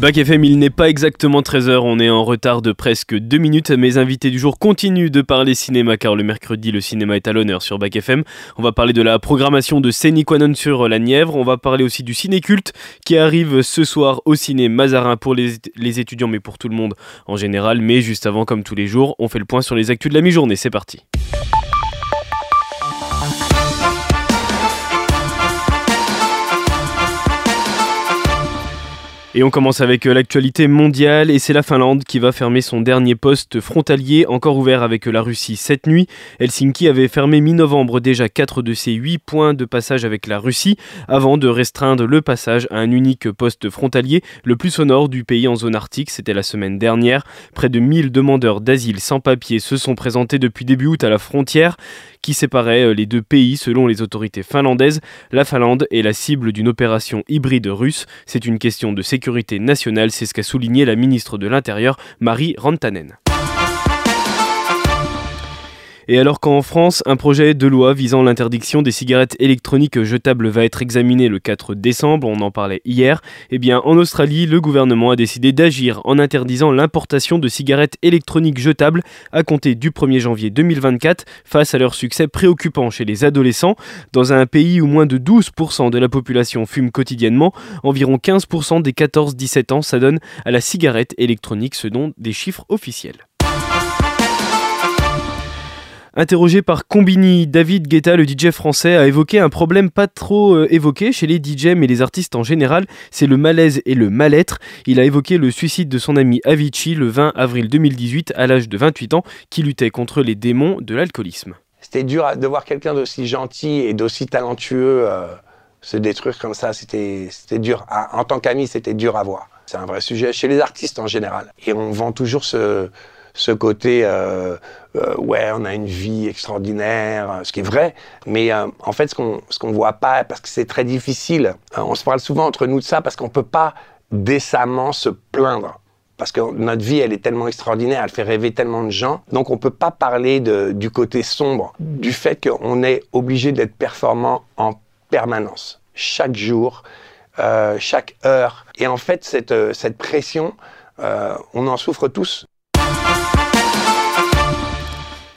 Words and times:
Bac 0.00 0.16
FM, 0.16 0.44
il 0.44 0.58
n'est 0.58 0.70
pas 0.70 0.88
exactement 0.88 1.42
13h, 1.42 1.78
on 1.82 1.98
est 1.98 2.08
en 2.08 2.24
retard 2.24 2.62
de 2.62 2.72
presque 2.72 3.14
2 3.14 3.36
minutes. 3.36 3.70
Mes 3.70 3.98
invités 3.98 4.30
du 4.30 4.38
jour 4.38 4.58
continuent 4.58 5.10
de 5.10 5.20
parler 5.20 5.54
cinéma 5.54 5.98
car 5.98 6.16
le 6.16 6.22
mercredi, 6.22 6.72
le 6.72 6.80
cinéma 6.80 7.16
est 7.16 7.28
à 7.28 7.34
l'honneur 7.34 7.60
sur 7.60 7.78
Bac 7.78 7.94
FM. 7.94 8.24
On 8.56 8.62
va 8.62 8.72
parler 8.72 8.94
de 8.94 9.02
la 9.02 9.18
programmation 9.18 9.82
de 9.82 9.90
Séniquanon 9.90 10.54
sur 10.54 10.88
la 10.88 10.98
Nièvre. 10.98 11.36
On 11.36 11.44
va 11.44 11.58
parler 11.58 11.84
aussi 11.84 12.02
du 12.02 12.14
ciné-culte 12.14 12.72
qui 13.04 13.18
arrive 13.18 13.60
ce 13.60 13.84
soir 13.84 14.22
au 14.24 14.36
ciné 14.36 14.70
Mazarin 14.70 15.18
pour 15.18 15.34
les, 15.34 15.56
les 15.76 16.00
étudiants 16.00 16.28
mais 16.28 16.40
pour 16.40 16.56
tout 16.56 16.70
le 16.70 16.76
monde 16.76 16.94
en 17.26 17.36
général. 17.36 17.82
Mais 17.82 18.00
juste 18.00 18.24
avant, 18.24 18.46
comme 18.46 18.62
tous 18.62 18.74
les 18.74 18.86
jours, 18.86 19.16
on 19.18 19.28
fait 19.28 19.38
le 19.38 19.44
point 19.44 19.60
sur 19.60 19.74
les 19.74 19.90
actus 19.90 20.08
de 20.08 20.14
la 20.14 20.22
mi-journée. 20.22 20.56
C'est 20.56 20.70
parti. 20.70 21.04
Et 29.32 29.44
on 29.44 29.50
commence 29.50 29.80
avec 29.80 30.06
euh, 30.06 30.12
l'actualité 30.12 30.66
mondiale 30.66 31.30
et 31.30 31.38
c'est 31.38 31.52
la 31.52 31.62
Finlande 31.62 32.02
qui 32.02 32.18
va 32.18 32.32
fermer 32.32 32.60
son 32.62 32.80
dernier 32.80 33.14
poste 33.14 33.60
frontalier 33.60 34.26
encore 34.26 34.56
ouvert 34.56 34.82
avec 34.82 35.06
la 35.06 35.22
Russie 35.22 35.54
cette 35.54 35.86
nuit. 35.86 36.08
Helsinki 36.40 36.88
avait 36.88 37.06
fermé 37.06 37.40
mi-novembre 37.40 38.00
déjà 38.00 38.28
4 38.28 38.60
de 38.62 38.74
ses 38.74 38.90
8 38.90 39.18
points 39.18 39.54
de 39.54 39.64
passage 39.64 40.04
avec 40.04 40.26
la 40.26 40.40
Russie 40.40 40.76
avant 41.06 41.38
de 41.38 41.46
restreindre 41.46 42.06
le 42.06 42.22
passage 42.22 42.66
à 42.72 42.78
un 42.78 42.90
unique 42.90 43.30
poste 43.30 43.70
frontalier 43.70 44.24
le 44.42 44.56
plus 44.56 44.80
au 44.80 44.84
nord 44.84 45.08
du 45.08 45.22
pays 45.22 45.46
en 45.46 45.54
zone 45.54 45.76
arctique. 45.76 46.10
C'était 46.10 46.34
la 46.34 46.42
semaine 46.42 46.80
dernière. 46.80 47.22
Près 47.54 47.68
de 47.68 47.78
1000 47.78 48.10
demandeurs 48.10 48.60
d'asile 48.60 48.98
sans 48.98 49.20
papier 49.20 49.60
se 49.60 49.76
sont 49.76 49.94
présentés 49.94 50.40
depuis 50.40 50.64
début 50.64 50.86
août 50.86 51.04
à 51.04 51.08
la 51.08 51.18
frontière 51.18 51.76
qui 52.22 52.34
séparait 52.34 52.84
euh, 52.84 52.94
les 52.94 53.06
deux 53.06 53.22
pays 53.22 53.56
selon 53.56 53.86
les 53.86 54.02
autorités 54.02 54.42
finlandaises. 54.42 55.00
La 55.32 55.44
Finlande 55.44 55.86
est 55.90 56.02
la 56.02 56.12
cible 56.12 56.52
d'une 56.52 56.68
opération 56.68 57.24
hybride 57.28 57.68
russe. 57.68 58.06
C'est 58.26 58.44
une 58.44 58.58
question 58.58 58.92
de 58.92 59.02
sécurité 59.02 59.58
nationale, 59.58 60.10
c'est 60.10 60.26
ce 60.26 60.34
qu'a 60.34 60.42
souligné 60.42 60.84
la 60.84 60.96
ministre 60.96 61.38
de 61.38 61.48
l'Intérieur, 61.48 61.96
Marie 62.20 62.54
Rantanen. 62.58 63.16
Et 66.08 66.18
alors 66.18 66.40
qu'en 66.40 66.62
France, 66.62 67.02
un 67.06 67.16
projet 67.16 67.54
de 67.54 67.66
loi 67.66 67.94
visant 67.94 68.22
l'interdiction 68.22 68.82
des 68.82 68.90
cigarettes 68.90 69.36
électroniques 69.38 70.02
jetables 70.02 70.48
va 70.48 70.64
être 70.64 70.82
examiné 70.82 71.28
le 71.28 71.38
4 71.38 71.74
décembre, 71.74 72.26
on 72.28 72.40
en 72.40 72.50
parlait 72.50 72.80
hier, 72.84 73.20
eh 73.50 73.58
bien 73.58 73.80
en 73.84 73.96
Australie, 73.96 74.46
le 74.46 74.60
gouvernement 74.60 75.10
a 75.10 75.16
décidé 75.16 75.52
d'agir 75.52 76.00
en 76.04 76.18
interdisant 76.18 76.72
l'importation 76.72 77.38
de 77.38 77.48
cigarettes 77.48 77.96
électroniques 78.02 78.58
jetables 78.58 79.02
à 79.32 79.42
compter 79.42 79.74
du 79.74 79.90
1er 79.90 80.20
janvier 80.20 80.50
2024 80.50 81.24
face 81.44 81.74
à 81.74 81.78
leur 81.78 81.94
succès 81.94 82.28
préoccupant 82.28 82.90
chez 82.90 83.04
les 83.04 83.24
adolescents. 83.24 83.76
Dans 84.12 84.32
un 84.32 84.46
pays 84.46 84.80
où 84.80 84.86
moins 84.86 85.06
de 85.06 85.18
12% 85.18 85.90
de 85.90 85.98
la 85.98 86.08
population 86.08 86.66
fume 86.66 86.90
quotidiennement, 86.90 87.52
environ 87.82 88.16
15% 88.16 88.82
des 88.82 88.92
14-17 88.92 89.72
ans 89.72 89.82
s'adonnent 89.82 90.20
à 90.44 90.50
la 90.50 90.60
cigarette 90.60 91.14
électronique 91.18 91.74
selon 91.74 92.12
des 92.18 92.32
chiffres 92.32 92.64
officiels. 92.68 93.29
Interrogé 96.20 96.60
par 96.60 96.86
Combini, 96.86 97.46
David 97.46 97.88
Guetta, 97.88 98.14
le 98.14 98.24
DJ 98.24 98.50
français, 98.50 98.94
a 98.94 99.06
évoqué 99.06 99.38
un 99.38 99.48
problème 99.48 99.90
pas 99.90 100.06
trop 100.06 100.52
euh, 100.54 100.68
évoqué 100.70 101.12
chez 101.12 101.26
les 101.26 101.36
DJ 101.42 101.68
mais 101.68 101.86
les 101.86 102.02
artistes 102.02 102.36
en 102.36 102.42
général, 102.42 102.84
c'est 103.10 103.26
le 103.26 103.38
malaise 103.38 103.80
et 103.86 103.94
le 103.94 104.10
mal-être. 104.10 104.58
Il 104.84 105.00
a 105.00 105.04
évoqué 105.04 105.38
le 105.38 105.50
suicide 105.50 105.88
de 105.88 105.96
son 105.96 106.16
ami 106.16 106.42
Avicii 106.44 106.94
le 106.94 107.08
20 107.08 107.32
avril 107.36 107.70
2018 107.70 108.34
à 108.36 108.46
l'âge 108.46 108.68
de 108.68 108.76
28 108.76 109.14
ans 109.14 109.22
qui 109.48 109.62
luttait 109.62 109.88
contre 109.88 110.20
les 110.20 110.34
démons 110.34 110.76
de 110.82 110.94
l'alcoolisme. 110.94 111.54
C'était 111.80 112.04
dur 112.04 112.36
de 112.36 112.46
voir 112.46 112.66
quelqu'un 112.66 112.92
d'aussi 112.92 113.26
gentil 113.26 113.80
et 113.80 113.94
d'aussi 113.94 114.26
talentueux 114.26 115.06
euh, 115.08 115.26
se 115.80 115.96
détruire 115.96 116.38
comme 116.38 116.52
ça. 116.52 116.74
C'était 116.74 117.30
dur. 117.52 117.86
En 118.12 118.24
tant 118.24 118.40
qu'ami, 118.40 118.66
c'était 118.66 118.92
dur 118.92 119.16
à 119.16 119.22
voir. 119.22 119.48
C'est 119.64 119.78
un 119.78 119.86
vrai 119.86 120.02
sujet 120.02 120.34
chez 120.34 120.48
les 120.48 120.60
artistes 120.60 120.98
en 120.98 121.06
général. 121.06 121.50
Et 121.66 121.72
on 121.72 121.92
vend 121.92 122.12
toujours 122.12 122.44
ce, 122.44 122.90
ce 123.34 123.52
côté 123.52 124.04
euh, 124.04 124.56
euh, 124.96 125.14
ouais 125.16 125.50
on 125.54 125.64
a 125.64 125.74
une 125.74 125.86
vie 125.86 126.28
extraordinaire 126.28 127.40
ce 127.44 127.52
qui 127.52 127.60
est 127.60 127.64
vrai 127.64 127.94
mais 128.26 128.52
euh, 128.52 128.66
en 128.80 128.92
fait 128.92 129.08
ce 129.08 129.14
qu'on 129.14 129.40
ce 129.48 129.58
qu'on 129.58 129.72
voit 129.72 129.94
pas 129.94 130.24
parce 130.24 130.40
que 130.40 130.48
c'est 130.48 130.66
très 130.66 130.84
difficile 130.84 131.54
on 131.76 131.94
se 131.94 132.04
parle 132.04 132.20
souvent 132.20 132.46
entre 132.46 132.66
nous 132.66 132.80
de 132.80 132.84
ça 132.84 133.00
parce 133.00 133.16
qu'on 133.16 133.28
peut 133.28 133.42
pas 133.42 133.74
décemment 134.10 134.92
se 134.92 135.08
plaindre 135.08 135.80
parce 136.20 136.32
que 136.32 136.52
notre 136.52 136.84
vie, 136.84 136.98
elle 136.98 137.14
est 137.14 137.22
tellement 137.22 137.48
extraordinaire, 137.48 138.02
elle 138.04 138.10
fait 138.10 138.22
rêver 138.22 138.52
tellement 138.52 138.82
de 138.82 138.90
gens. 138.90 139.22
Donc, 139.32 139.48
on 139.48 139.56
peut 139.56 139.70
pas 139.70 139.90
parler 139.90 140.38
de, 140.40 140.70
du 140.72 140.90
côté 140.90 141.22
sombre, 141.22 141.72
du 141.78 142.12
fait 142.12 142.46
qu'on 142.46 142.82
est 142.82 143.02
obligé 143.12 143.52
d'être 143.52 143.74
performant 143.74 144.44
en 144.58 144.74
permanence, 145.08 145.80
chaque 145.94 146.36
jour, 146.36 146.82
euh, 147.38 147.76
chaque 147.78 148.16
heure. 148.26 148.66
Et 148.76 148.86
en 148.86 148.98
fait, 148.98 149.24
cette, 149.24 149.72
cette 149.72 149.96
pression, 149.96 150.52
euh, 150.98 151.34
on 151.54 151.66
en 151.66 151.78
souffre 151.78 152.08
tous. 152.08 152.46
Thank 152.92 153.24
you. 153.24 153.29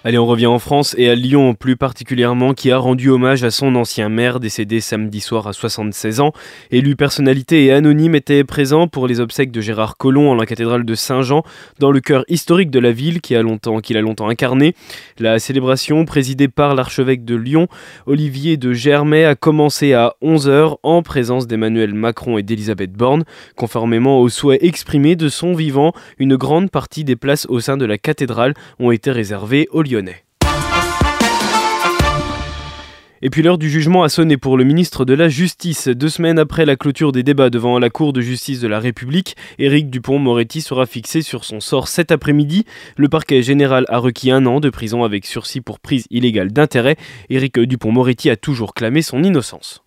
Allez, 0.05 0.17
on 0.17 0.25
revient 0.25 0.47
en 0.47 0.59
France 0.59 0.95
et 0.97 1.09
à 1.09 1.15
Lyon 1.15 1.53
plus 1.53 1.77
particulièrement, 1.77 2.53
qui 2.53 2.71
a 2.71 2.77
rendu 2.77 3.09
hommage 3.09 3.45
à 3.45 3.51
son 3.51 3.73
ancien 3.75 4.09
maire 4.09 4.41
décédé 4.41 4.81
samedi 4.81 5.21
soir 5.21 5.47
à 5.47 5.53
76 5.53 6.19
ans. 6.19 6.33
Élu 6.71 6.97
personnalité 6.97 7.63
et 7.63 7.71
anonyme 7.71 8.13
était 8.13 8.43
présent 8.43 8.89
pour 8.89 9.07
les 9.07 9.21
obsèques 9.21 9.51
de 9.51 9.61
Gérard 9.61 9.95
Collomb 9.95 10.29
en 10.29 10.35
la 10.35 10.45
cathédrale 10.45 10.83
de 10.83 10.93
Saint-Jean, 10.93 11.43
dans 11.79 11.89
le 11.89 12.01
cœur 12.01 12.25
historique 12.27 12.69
de 12.69 12.79
la 12.79 12.91
ville 12.91 13.21
qui 13.21 13.33
a 13.33 13.41
longtemps, 13.41 13.79
qu'il 13.79 13.95
a 13.95 14.01
longtemps 14.01 14.27
incarné. 14.27 14.75
La 15.19 15.39
célébration, 15.39 16.03
présidée 16.03 16.49
par 16.49 16.75
l'archevêque 16.75 17.23
de 17.23 17.35
Lyon, 17.35 17.69
Olivier 18.05 18.57
de 18.57 18.73
Germay, 18.73 19.23
a 19.23 19.35
commencé 19.35 19.93
à 19.93 20.15
11h 20.21 20.79
en 20.83 21.01
présence 21.01 21.47
d'Emmanuel 21.47 21.93
Macron 21.93 22.37
et 22.37 22.43
d'Elisabeth 22.43 22.91
Borne. 22.91 23.23
Conformément 23.55 24.19
aux 24.19 24.27
souhaits 24.27 24.61
exprimés 24.63 25.15
de 25.15 25.29
son 25.29 25.53
vivant, 25.53 25.93
une 26.19 26.35
grande 26.35 26.71
partie 26.71 27.05
des 27.05 27.15
places 27.15 27.45
au 27.47 27.61
sein 27.61 27.77
de 27.77 27.85
la 27.85 27.97
cathédrale 27.97 28.53
ont 28.79 28.91
été 28.91 29.09
réservées 29.09 29.69
aux 29.71 29.81
et 33.25 33.29
puis 33.29 33.41
l'heure 33.41 33.57
du 33.57 33.69
jugement 33.69 34.03
a 34.03 34.09
sonné 34.09 34.35
pour 34.35 34.57
le 34.57 34.65
ministre 34.65 35.05
de 35.05 35.13
la 35.13 35.29
Justice. 35.29 35.87
Deux 35.87 36.09
semaines 36.09 36.37
après 36.37 36.65
la 36.65 36.75
clôture 36.75 37.13
des 37.13 37.23
débats 37.23 37.49
devant 37.49 37.79
la 37.79 37.89
Cour 37.89 38.11
de 38.11 38.19
justice 38.19 38.59
de 38.59 38.67
la 38.67 38.79
République, 38.79 39.37
Éric 39.59 39.89
Dupont-Moretti 39.89 40.59
sera 40.59 40.85
fixé 40.85 41.21
sur 41.21 41.45
son 41.45 41.61
sort 41.61 41.87
cet 41.87 42.11
après-midi. 42.11 42.65
Le 42.97 43.07
parquet 43.07 43.41
général 43.41 43.85
a 43.87 43.99
requis 43.99 44.29
un 44.29 44.45
an 44.45 44.59
de 44.59 44.69
prison 44.69 45.05
avec 45.05 45.25
sursis 45.25 45.61
pour 45.61 45.79
prise 45.79 46.05
illégale 46.09 46.51
d'intérêt. 46.51 46.97
Éric 47.29 47.57
Dupont-Moretti 47.59 48.29
a 48.29 48.35
toujours 48.35 48.73
clamé 48.73 49.01
son 49.01 49.23
innocence. 49.23 49.82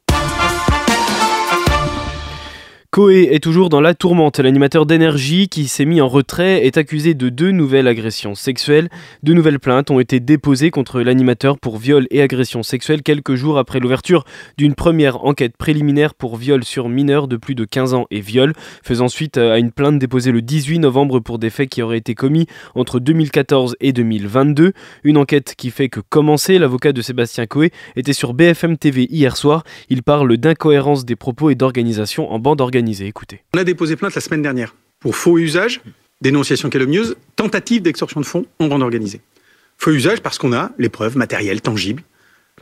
Koé 2.97 3.29
est 3.31 3.45
toujours 3.45 3.69
dans 3.69 3.83
la 3.83 3.93
tourmente. 3.93 4.39
L'animateur 4.39 4.87
d'énergie 4.87 5.51
qui 5.51 5.69
s'est 5.69 5.85
mis 5.85 6.01
en 6.01 6.09
retrait 6.09 6.65
est 6.65 6.79
accusé 6.79 7.13
de 7.13 7.29
deux 7.29 7.51
nouvelles 7.51 7.89
agressions 7.89 8.35
sexuelles. 8.35 8.89
Deux 9.23 9.35
nouvelles 9.35 9.61
plaintes 9.61 9.91
ont 9.91 10.01
été 10.01 10.19
déposées 10.19 10.71
contre 10.71 11.03
l'animateur 11.03 11.59
pour 11.59 11.77
viol 11.77 12.07
et 12.11 12.23
agression 12.23 12.63
sexuelle 12.63 13.03
quelques 13.03 13.35
jours 13.35 13.59
après 13.59 13.81
l'ouverture 13.81 14.25
d'une 14.57 14.75
première 14.75 15.27
enquête 15.27 15.59
préliminaire 15.59 16.15
pour 16.15 16.39
viol 16.39 16.65
sur 16.65 16.89
mineur 16.89 17.29
de 17.29 17.37
plus 17.37 17.55
de 17.55 17.67
15 17.67 17.93
ans 17.93 18.07
et 18.11 18.21
viol, 18.21 18.55
faisant 18.83 19.09
suite 19.09 19.37
à 19.37 19.59
une 19.59 19.73
plainte 19.73 19.99
déposée 19.99 20.33
le 20.33 20.41
18 20.41 20.79
novembre 20.79 21.21
pour 21.21 21.39
des 21.39 21.51
faits 21.51 21.69
qui 21.69 21.83
auraient 21.83 21.99
été 21.99 22.15
commis 22.15 22.47
entre 22.75 22.99
2014 22.99 23.77
et 23.79 23.93
2022. 23.93 24.73
Une 25.05 25.19
enquête 25.19 25.55
qui 25.55 25.69
fait 25.69 25.91
que 25.91 26.01
commencer, 26.01 26.59
l'avocat 26.59 26.95
de 26.95 27.03
Sébastien 27.03 27.45
Coé 27.45 27.73
était 27.95 28.15
sur 28.15 28.33
BFM 28.33 28.79
TV 28.79 29.07
hier 29.11 29.37
soir. 29.37 29.65
Il 29.91 30.03
parle 30.03 30.39
d'incohérence 30.39 31.05
des 31.05 31.15
propos 31.15 31.51
et 31.51 31.55
d'organisation 31.55 32.33
en 32.33 32.39
bande 32.39 32.63
organisée. 32.63 32.86
On 33.55 33.59
a 33.59 33.65
déposé 33.65 33.97
plainte 33.97 34.15
la 34.15 34.21
semaine 34.21 34.43
dernière 34.43 34.75
pour 35.01 35.17
faux 35.17 35.39
usage, 35.39 35.81
dénonciation 36.21 36.71
calomnieuse, 36.71 37.17
tentative 37.37 37.83
d'extorsion 37.83 38.21
de 38.21 38.27
fonds 38.27 38.47
en 38.59 38.69
bande 38.69 38.83
organisée. 38.83 39.21
Faux 39.79 39.93
usage 39.93 40.21
parce 40.21 40.39
qu'on 40.39 40.53
a 40.53 40.71
les 40.79 40.89
preuves 40.89 41.17
matérielles, 41.17 41.61
tangibles, 41.61 42.03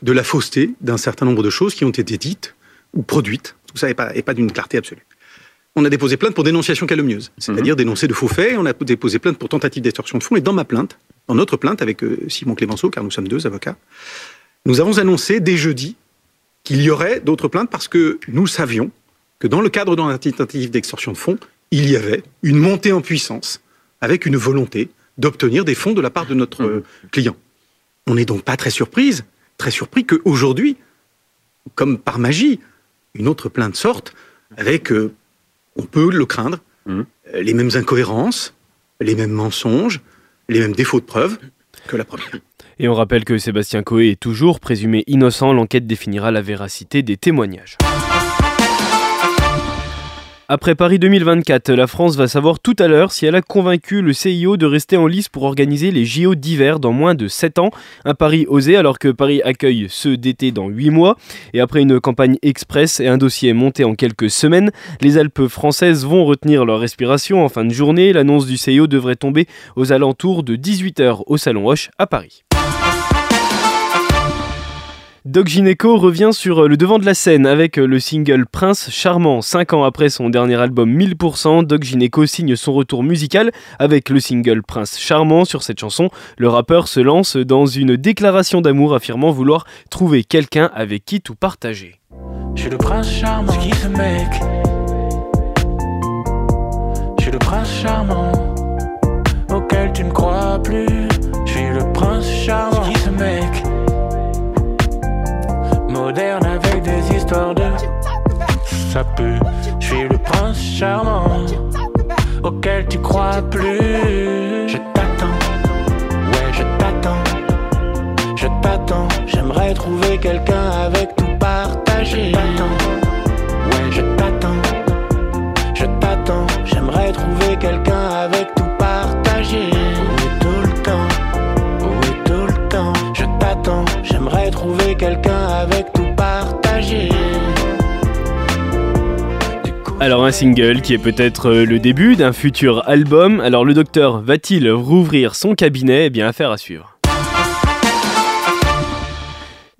de 0.02 0.12
la 0.12 0.24
fausseté 0.24 0.74
d'un 0.80 0.96
certain 0.96 1.26
nombre 1.26 1.42
de 1.42 1.50
choses 1.50 1.74
qui 1.74 1.84
ont 1.84 1.90
été 1.90 2.18
dites 2.18 2.54
ou 2.92 3.02
produites. 3.02 3.56
Tout 3.66 3.76
ça 3.76 3.86
n'est 3.86 3.94
pas, 3.94 4.12
pas 4.24 4.34
d'une 4.34 4.50
clarté 4.50 4.78
absolue. 4.78 5.04
On 5.76 5.84
a 5.84 5.90
déposé 5.90 6.16
plainte 6.16 6.34
pour 6.34 6.44
dénonciation 6.44 6.86
calomnieuse, 6.86 7.32
c'est-à-dire 7.38 7.74
mhm. 7.74 7.78
dénoncer 7.78 8.06
de 8.06 8.14
faux 8.14 8.28
faits. 8.28 8.56
On 8.56 8.66
a 8.66 8.72
déposé 8.72 9.18
plainte 9.18 9.38
pour 9.38 9.48
tentative 9.48 9.82
d'extorsion 9.82 10.18
de 10.18 10.22
fonds. 10.22 10.36
Et 10.36 10.40
dans 10.40 10.52
ma 10.52 10.64
plainte, 10.64 10.98
dans 11.26 11.34
notre 11.34 11.56
plainte 11.56 11.82
avec 11.82 12.02
euh, 12.04 12.18
Simon 12.28 12.54
Clémenceau, 12.54 12.90
car 12.90 13.02
nous 13.02 13.10
sommes 13.10 13.26
deux 13.26 13.46
avocats, 13.46 13.76
nous 14.66 14.80
avons 14.80 14.98
annoncé 14.98 15.40
dès 15.40 15.56
jeudi 15.56 15.96
qu'il 16.62 16.80
y 16.80 16.90
aurait 16.90 17.20
d'autres 17.20 17.48
plaintes 17.48 17.70
parce 17.70 17.88
que 17.88 18.18
nous 18.28 18.46
savions 18.46 18.90
que 19.44 19.48
dans 19.48 19.60
le 19.60 19.68
cadre 19.68 19.94
d'un 19.94 20.16
tentative 20.16 20.70
d'extorsion 20.70 21.12
de 21.12 21.18
fonds, 21.18 21.38
il 21.70 21.90
y 21.90 21.96
avait 21.96 22.22
une 22.42 22.56
montée 22.56 22.92
en 22.92 23.02
puissance 23.02 23.60
avec 24.00 24.24
une 24.24 24.36
volonté 24.36 24.88
d'obtenir 25.18 25.66
des 25.66 25.74
fonds 25.74 25.92
de 25.92 26.00
la 26.00 26.08
part 26.08 26.24
de 26.24 26.32
notre 26.32 26.64
mmh. 26.64 26.82
client. 27.12 27.36
On 28.06 28.14
n'est 28.14 28.24
donc 28.24 28.42
pas 28.42 28.56
très 28.56 28.70
surprise, 28.70 29.26
très 29.58 29.70
surpris 29.70 30.06
qu'aujourd'hui, 30.06 30.78
comme 31.74 31.98
par 31.98 32.18
magie, 32.18 32.58
une 33.12 33.28
autre 33.28 33.50
plainte 33.50 33.76
sorte 33.76 34.14
avec, 34.56 34.90
euh, 34.90 35.12
on 35.76 35.82
peut 35.82 36.10
le 36.10 36.24
craindre, 36.24 36.60
mmh. 36.86 37.02
euh, 37.34 37.42
les 37.42 37.52
mêmes 37.52 37.72
incohérences, 37.74 38.54
les 39.02 39.14
mêmes 39.14 39.32
mensonges, 39.32 40.00
les 40.48 40.60
mêmes 40.60 40.74
défauts 40.74 41.00
de 41.00 41.04
preuve 41.04 41.36
que 41.86 41.98
la 41.98 42.06
première. 42.06 42.30
Et 42.78 42.88
on 42.88 42.94
rappelle 42.94 43.26
que 43.26 43.36
Sébastien 43.36 43.82
Coé 43.82 44.12
est 44.12 44.20
toujours 44.20 44.58
présumé 44.58 45.04
innocent. 45.06 45.52
L'enquête 45.52 45.86
définira 45.86 46.30
la 46.30 46.40
véracité 46.40 47.02
des 47.02 47.18
témoignages. 47.18 47.76
Après 50.46 50.74
Paris 50.74 50.98
2024, 50.98 51.72
la 51.72 51.86
France 51.86 52.16
va 52.16 52.28
savoir 52.28 52.60
tout 52.60 52.76
à 52.78 52.86
l'heure 52.86 53.12
si 53.12 53.24
elle 53.24 53.34
a 53.34 53.40
convaincu 53.40 54.02
le 54.02 54.12
CIO 54.12 54.58
de 54.58 54.66
rester 54.66 54.98
en 54.98 55.06
lice 55.06 55.30
pour 55.30 55.44
organiser 55.44 55.90
les 55.90 56.04
JO 56.04 56.34
d'hiver 56.34 56.80
dans 56.80 56.92
moins 56.92 57.14
de 57.14 57.28
7 57.28 57.58
ans. 57.58 57.70
Un 58.04 58.12
pari 58.12 58.44
osé 58.46 58.76
alors 58.76 58.98
que 58.98 59.08
Paris 59.08 59.40
accueille 59.42 59.86
ceux 59.88 60.18
d'été 60.18 60.52
dans 60.52 60.68
8 60.68 60.90
mois. 60.90 61.16
Et 61.54 61.60
après 61.60 61.80
une 61.80 61.98
campagne 61.98 62.36
express 62.42 63.00
et 63.00 63.08
un 63.08 63.16
dossier 63.16 63.54
monté 63.54 63.84
en 63.84 63.94
quelques 63.94 64.28
semaines, 64.28 64.70
les 65.00 65.16
Alpes 65.16 65.46
françaises 65.46 66.04
vont 66.04 66.26
retenir 66.26 66.66
leur 66.66 66.78
respiration 66.78 67.42
en 67.42 67.48
fin 67.48 67.64
de 67.64 67.72
journée. 67.72 68.12
L'annonce 68.12 68.44
du 68.44 68.58
CIO 68.58 68.86
devrait 68.86 69.16
tomber 69.16 69.46
aux 69.76 69.92
alentours 69.92 70.42
de 70.42 70.56
18h 70.56 71.22
au 71.26 71.38
Salon 71.38 71.66
Hoche 71.68 71.88
à 71.96 72.06
Paris. 72.06 72.43
Doc 75.26 75.46
Gineco 75.46 75.96
revient 75.96 76.30
sur 76.34 76.68
le 76.68 76.76
devant 76.76 76.98
de 76.98 77.06
la 77.06 77.14
scène 77.14 77.46
avec 77.46 77.78
le 77.78 77.98
single 77.98 78.44
Prince 78.44 78.90
Charmant. 78.90 79.40
Cinq 79.40 79.72
ans 79.72 79.82
après 79.82 80.10
son 80.10 80.28
dernier 80.28 80.56
album 80.56 80.94
1000%, 80.94 81.64
Doc 81.64 81.82
Gineco 81.82 82.26
signe 82.26 82.56
son 82.56 82.74
retour 82.74 83.02
musical 83.02 83.50
avec 83.78 84.10
le 84.10 84.20
single 84.20 84.62
Prince 84.62 84.98
Charmant. 84.98 85.46
Sur 85.46 85.62
cette 85.62 85.80
chanson, 85.80 86.10
le 86.36 86.48
rappeur 86.48 86.88
se 86.88 87.00
lance 87.00 87.38
dans 87.38 87.64
une 87.64 87.96
déclaration 87.96 88.60
d'amour 88.60 88.94
affirmant 88.94 89.30
vouloir 89.30 89.64
trouver 89.88 90.24
quelqu'un 90.24 90.70
avec 90.74 91.06
qui 91.06 91.22
tout 91.22 91.34
partager. 91.34 92.02
Avec 106.08 106.82
des 106.82 107.16
histoires 107.16 107.54
de 107.54 107.62
ça 108.92 109.02
peut. 109.16 109.38
Je 109.80 109.86
suis 109.86 110.02
le 110.02 110.18
prince 110.18 110.60
charmant 110.60 111.24
auquel 112.42 112.86
tu 112.88 112.98
crois 112.98 113.40
plus. 113.50 114.68
Je 114.68 114.76
t'attends, 114.92 115.38
ouais, 116.30 116.52
je 116.52 116.62
t'attends, 116.78 117.24
je 118.36 118.46
t'attends. 118.60 119.08
J'aimerais 119.26 119.72
trouver 119.72 120.18
quelqu'un 120.18 120.70
avec 120.86 121.16
tout 121.16 121.38
partager. 121.40 122.32
ouais, 122.32 123.90
je 123.90 124.02
t'attends, 124.16 124.60
je 125.74 125.84
t'attends. 126.00 126.46
J'aimerais 126.64 127.12
trouver 127.12 127.56
quelqu'un 127.58 128.08
avec 128.24 128.54
tout 128.54 128.70
partager. 128.78 129.70
Oui, 129.72 130.28
tout 130.40 130.60
le 130.68 130.82
temps, 130.82 131.08
oui, 131.80 132.12
tout 132.26 132.46
le 132.46 132.68
temps? 132.68 132.92
Je 133.14 133.24
t'attends, 133.40 133.84
j'aimerais 134.02 134.50
trouver 134.50 134.94
quelqu'un 134.94 135.33
Alors 140.00 140.24
un 140.24 140.32
single 140.32 140.82
qui 140.82 140.92
est 140.92 140.98
peut-être 140.98 141.50
euh, 141.50 141.64
le 141.64 141.78
début 141.78 142.16
d'un 142.16 142.32
futur 142.32 142.82
album. 142.86 143.40
Alors 143.40 143.64
le 143.64 143.74
docteur 143.74 144.20
va-t-il 144.20 144.70
rouvrir 144.70 145.34
son 145.34 145.54
cabinet? 145.54 146.06
Eh 146.06 146.10
bien 146.10 146.26
affaire 146.26 146.50
à 146.50 146.58
suivre. 146.58 146.93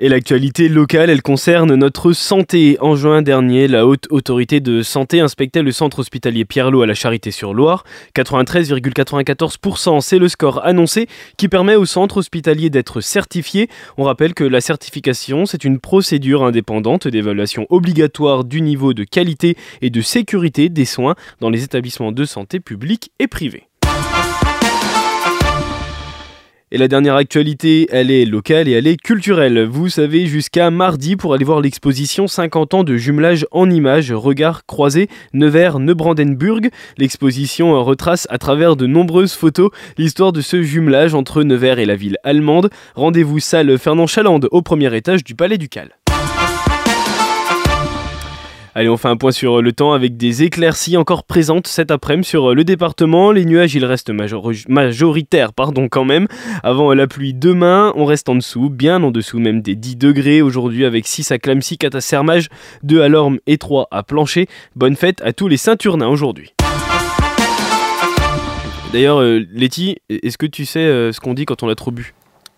Et 0.05 0.11
l'actualité 0.11 0.69
locale, 0.69 1.09
elle 1.09 1.23
concerne 1.23 1.77
notre 1.77 2.13
santé. 2.13 2.77
En 2.83 2.95
juin 2.95 3.23
dernier, 3.23 3.69
la 3.69 3.87
haute 3.87 4.07
autorité 4.11 4.61
de 4.61 4.83
santé 4.83 5.21
inspectait 5.21 5.63
le 5.63 5.73
centre 5.73 6.01
hospitalier 6.01 6.45
Pierre-Lot 6.45 6.83
à 6.83 6.87
la 6.87 6.93
Charité-sur-Loire. 6.93 7.85
93,94%, 8.15 10.03
c'est 10.03 10.19
le 10.19 10.29
score 10.29 10.63
annoncé 10.63 11.09
qui 11.39 11.49
permet 11.49 11.75
au 11.75 11.87
centre 11.87 12.19
hospitalier 12.19 12.69
d'être 12.69 13.01
certifié. 13.01 13.71
On 13.97 14.05
rappelle 14.05 14.35
que 14.35 14.45
la 14.45 14.61
certification, 14.61 15.47
c'est 15.47 15.65
une 15.65 15.79
procédure 15.79 16.45
indépendante 16.45 17.09
d'évaluation 17.09 17.67
obligatoire 17.71 18.45
du 18.45 18.61
niveau 18.61 18.93
de 18.93 19.05
qualité 19.05 19.57
et 19.81 19.89
de 19.89 20.03
sécurité 20.03 20.69
des 20.69 20.85
soins 20.85 21.15
dans 21.41 21.49
les 21.49 21.65
établissements 21.65 22.13
de 22.13 22.27
santé 22.27 22.61
publics 22.61 23.11
et 23.21 23.27
privés. 23.27 23.69
Et 26.73 26.79
la 26.79 26.89
dernière 26.89 27.15
actualité, 27.15 27.87
elle 27.91 28.11
est 28.11 28.25
locale 28.25 28.69
et 28.69 28.73
elle 28.73 28.87
est 28.87 28.97
culturelle. 28.97 29.65
Vous 29.65 29.89
savez, 29.89 30.27
jusqu'à 30.27 30.71
mardi 30.71 31.15
pour 31.15 31.35
aller 31.35 31.45
voir 31.45 31.61
l'exposition 31.61 32.27
50 32.27 32.75
ans 32.75 32.85
de 32.85 32.97
jumelage 32.97 33.47
en 33.51 33.71
images, 33.71 34.13
regard 34.13 34.67
croisé, 34.67 35.09
Nevers-Neubrandenburg. 35.35 36.71
L'exposition 36.99 37.83
retrace 37.85 38.27
à 38.31 38.39
travers 38.39 38.77
de 38.77 38.87
nombreuses 38.87 39.35
photos 39.35 39.71
l'histoire 39.99 40.33
de 40.33 40.41
ce 40.41 40.63
jumelage 40.63 41.15
entre 41.15 41.43
Nevers 41.43 41.79
et 41.79 41.87
la 41.87 41.97
ville 41.97 42.17
allemande. 42.25 42.71
Rendez-vous 42.95 43.41
salle 43.41 43.79
Fernand 43.79 44.07
Chalande 44.07 44.49
au 44.51 44.63
premier 44.63 44.95
étage 44.97 45.23
du 45.23 45.35
Palais 45.35 45.59
Ducal. 45.59 45.91
Allez, 48.77 48.89
on 48.89 48.97
fait 48.97 49.07
un 49.07 49.17
point 49.17 49.31
sur 49.31 49.63
le 49.63 49.73
temps 49.73 49.93
avec 49.93 50.17
des 50.17 50.43
éclaircies 50.43 50.97
encore 50.97 51.23
présentes 51.23 51.69
cet 51.69 51.93
après-midi 51.93 52.27
sur 52.29 52.57
le 52.57 52.65
département. 52.65 53.31
Les 53.31 53.45
nuages, 53.45 53.73
ils 53.77 53.85
restent 53.85 54.11
majoritaires 54.11 55.53
pardon, 55.53 55.89
quand 55.89 56.05
même. 56.05 56.27
Avant 56.65 56.93
la 56.93 57.07
pluie 57.07 57.35
demain, 57.35 57.93
on 57.95 58.05
reste 58.05 58.29
en 58.29 58.35
dessous, 58.35 58.71
bien 58.71 59.01
en 59.05 59.13
dessous 59.13 59.39
même 59.39 59.63
des 59.63 59.77
10 59.77 59.95
degrés 59.95 60.43
aujourd'hui 60.43 60.85
avec 60.85 61.07
6 61.07 61.31
à 61.31 61.39
Clamcy, 61.39 61.79
4 61.79 61.95
à 61.95 62.01
Sermage, 62.01 62.49
2 62.83 63.01
à 63.01 63.09
Lorme 63.09 63.39
et 63.47 63.59
3 63.59 63.87
à 63.93 64.03
Plancher. 64.03 64.49
Bonne 64.75 64.97
fête 64.97 65.23
à 65.23 65.33
tous 65.33 65.47
les 65.47 65.57
Saint-Urnins 65.57 66.09
aujourd'hui. 66.09 66.53
D'ailleurs, 68.93 69.21
euh, 69.21 69.47
Letty, 69.53 69.99
est-ce 70.09 70.37
que 70.37 70.47
tu 70.47 70.65
sais 70.65 70.81
euh, 70.81 71.13
ce 71.13 71.21
qu'on 71.21 71.35
dit 71.35 71.47
quand 71.47 71.63
on 71.63 71.69
a 71.69 71.77
trop 71.77 71.93
bu? 71.93 72.13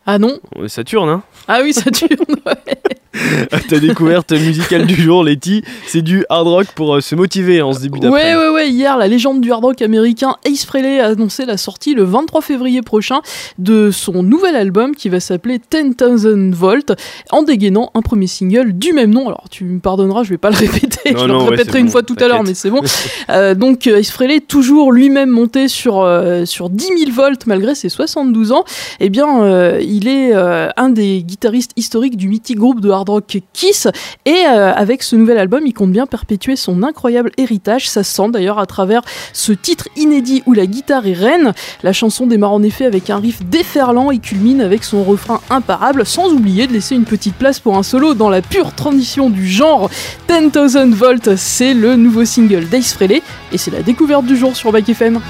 Ah 0.07 0.19
non 0.19 0.41
Saturne, 0.67 1.11
hein? 1.11 1.23
Ah 1.47 1.61
oui, 1.63 1.75
Saturne, 1.75 2.17
ouais 2.47 2.96
ta 3.69 3.79
découverte 3.79 4.33
musicale 4.33 4.87
du 4.87 4.95
jour, 4.95 5.25
Letty, 5.25 5.63
c'est 5.87 6.03
du 6.03 6.25
hard 6.29 6.49
rock 6.49 6.67
pour 6.75 6.97
euh, 6.97 7.01
se 7.01 7.15
motiver 7.15 7.63
en 7.63 7.73
ce 7.73 7.81
début 7.81 7.99
d'après. 7.99 8.35
Ouais, 8.35 8.41
ouais, 8.41 8.51
ouais. 8.51 8.71
Hier, 8.71 8.97
la 8.97 9.09
légende 9.09 9.41
du 9.41 9.53
hard 9.53 9.65
rock 9.65 9.83
américain 9.83 10.37
Ace 10.45 10.65
Frehley 10.65 11.01
a 11.01 11.07
annoncé 11.07 11.45
la 11.45 11.57
sortie 11.57 11.95
le 11.95 12.05
23 12.05 12.41
février 12.41 12.83
prochain 12.83 13.21
de 13.59 13.91
son 13.91 14.23
nouvel 14.23 14.57
album 14.57 14.95
qui 14.95 15.09
va 15.09 15.21
s'appeler 15.21 15.61
10,000 15.71 16.55
Volts 16.55 16.93
en 17.31 17.43
dégainant 17.43 17.91
un 17.95 18.03
premier 18.03 18.27
single 18.27 18.73
du 18.73 18.93
même 18.93 19.11
nom. 19.11 19.29
Alors, 19.29 19.45
tu 19.51 19.65
me 19.65 19.81
pardonneras, 19.81 20.25
je 20.25 20.31
vais 20.31 20.39
pas 20.39 20.51
le 20.51 20.57
répéter. 20.67 21.15
je 21.17 21.25
le 21.25 21.37
répéterai 21.37 21.81
une 21.81 21.89
fois 21.89 22.03
tout 22.03 22.17
à 22.21 22.29
l'heure, 22.29 22.43
mais 22.43 22.55
c'est 22.55 22.71
bon. 22.71 22.83
euh, 23.31 23.55
donc, 23.55 23.87
Ace 23.87 24.11
Frehley, 24.11 24.41
toujours 24.41 24.93
lui-même 24.93 25.31
monté 25.31 25.69
sur, 25.69 26.01
euh, 26.01 26.45
sur 26.45 26.71
10 26.71 26.85
000 26.85 27.11
volts 27.13 27.47
malgré 27.47 27.75
ses 27.75 27.89
72 27.89 28.53
ans, 28.53 28.65
eh 29.01 29.09
bien, 29.09 29.43
euh, 29.43 29.81
il 29.83 30.09
est 30.09 30.35
un 30.35 30.89
des 30.91 31.23
guitaristes 31.23 31.73
historiques 31.77 32.17
du 32.17 32.29
mythique 32.29 32.59
groupe 32.59 32.81
de 32.81 32.91
hard 32.91 33.06
rock 33.09 33.39
Kiss. 33.53 33.89
Et 34.25 34.45
euh, 34.47 34.73
avec 34.75 35.03
ce 35.03 35.17
nouvel 35.17 35.39
album, 35.39 35.67
il 35.67 35.73
compte 35.73 35.93
bien 35.93 36.07
perpétuer 36.07 36.57
son 36.57 36.83
incroyable 36.83 37.31
héritage. 37.37 37.89
Ça 37.89 38.03
se 38.03 38.15
sent 38.15 38.31
d'ailleurs 38.31 38.59
à 38.59 38.67
travers 38.67 39.03
ce 39.33 39.53
titre 39.53 39.89
inédit 39.97 40.43
où 40.47 40.53
la 40.53 40.67
guitare 40.67 41.07
est 41.07 41.13
reine. 41.13 41.53
La 41.83 41.93
chanson 41.93 42.27
démarre 42.27 42.53
en 42.53 42.63
effet 42.63 42.85
avec 42.85 43.11
un 43.11 43.19
riff 43.19 43.45
déferlant 43.45 44.11
et 44.11 44.19
culmine 44.19 44.61
avec 44.61 44.85
son 44.85 45.05
refrain 45.05 45.41
imparable, 45.51 46.07
sans 46.07 46.33
oublier 46.33 46.67
de 46.67 46.73
laisser 46.73 46.95
une 46.95 47.05
petite 47.05 47.35
place 47.37 47.61
pour 47.61 47.77
un 47.77 47.83
solo 47.83 48.15
dans 48.15 48.31
la 48.31 48.43
pure 48.43 48.75
transition 48.75 49.31
du 49.31 49.47
genre. 49.47 49.91
10,000 50.29 50.95
volts, 50.95 51.37
c'est 51.37 51.75
le 51.75 51.97
nouveau 51.97 52.25
single 52.25 52.69
d'Ace 52.69 52.93
Frehley 52.93 53.23
et 53.53 53.59
c'est 53.59 53.71
la 53.71 53.83
découverte 53.83 54.25
du 54.27 54.37
jour 54.37 54.57
sur 54.57 54.73
Back 54.73 54.89
FM. 54.89 55.21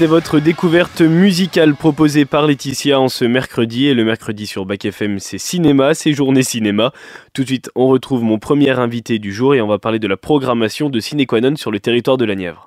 C'était 0.00 0.12
votre 0.12 0.40
découverte 0.40 1.02
musicale 1.02 1.74
proposée 1.74 2.24
par 2.24 2.46
Laetitia 2.46 2.98
en 2.98 3.10
ce 3.10 3.26
mercredi. 3.26 3.86
Et 3.86 3.92
le 3.92 4.02
mercredi 4.02 4.46
sur 4.46 4.64
Bac 4.64 4.82
FM, 4.86 5.18
c'est 5.18 5.36
cinéma, 5.36 5.92
c'est 5.92 6.14
journée 6.14 6.42
cinéma. 6.42 6.94
Tout 7.34 7.42
de 7.42 7.48
suite, 7.48 7.70
on 7.74 7.88
retrouve 7.88 8.22
mon 8.22 8.38
premier 8.38 8.70
invité 8.70 9.18
du 9.18 9.30
jour 9.30 9.54
et 9.54 9.60
on 9.60 9.66
va 9.66 9.78
parler 9.78 9.98
de 9.98 10.08
la 10.08 10.16
programmation 10.16 10.88
de 10.88 11.00
Cinéquanon 11.00 11.56
sur 11.56 11.70
le 11.70 11.80
territoire 11.80 12.16
de 12.16 12.24
la 12.24 12.34
Nièvre. 12.34 12.66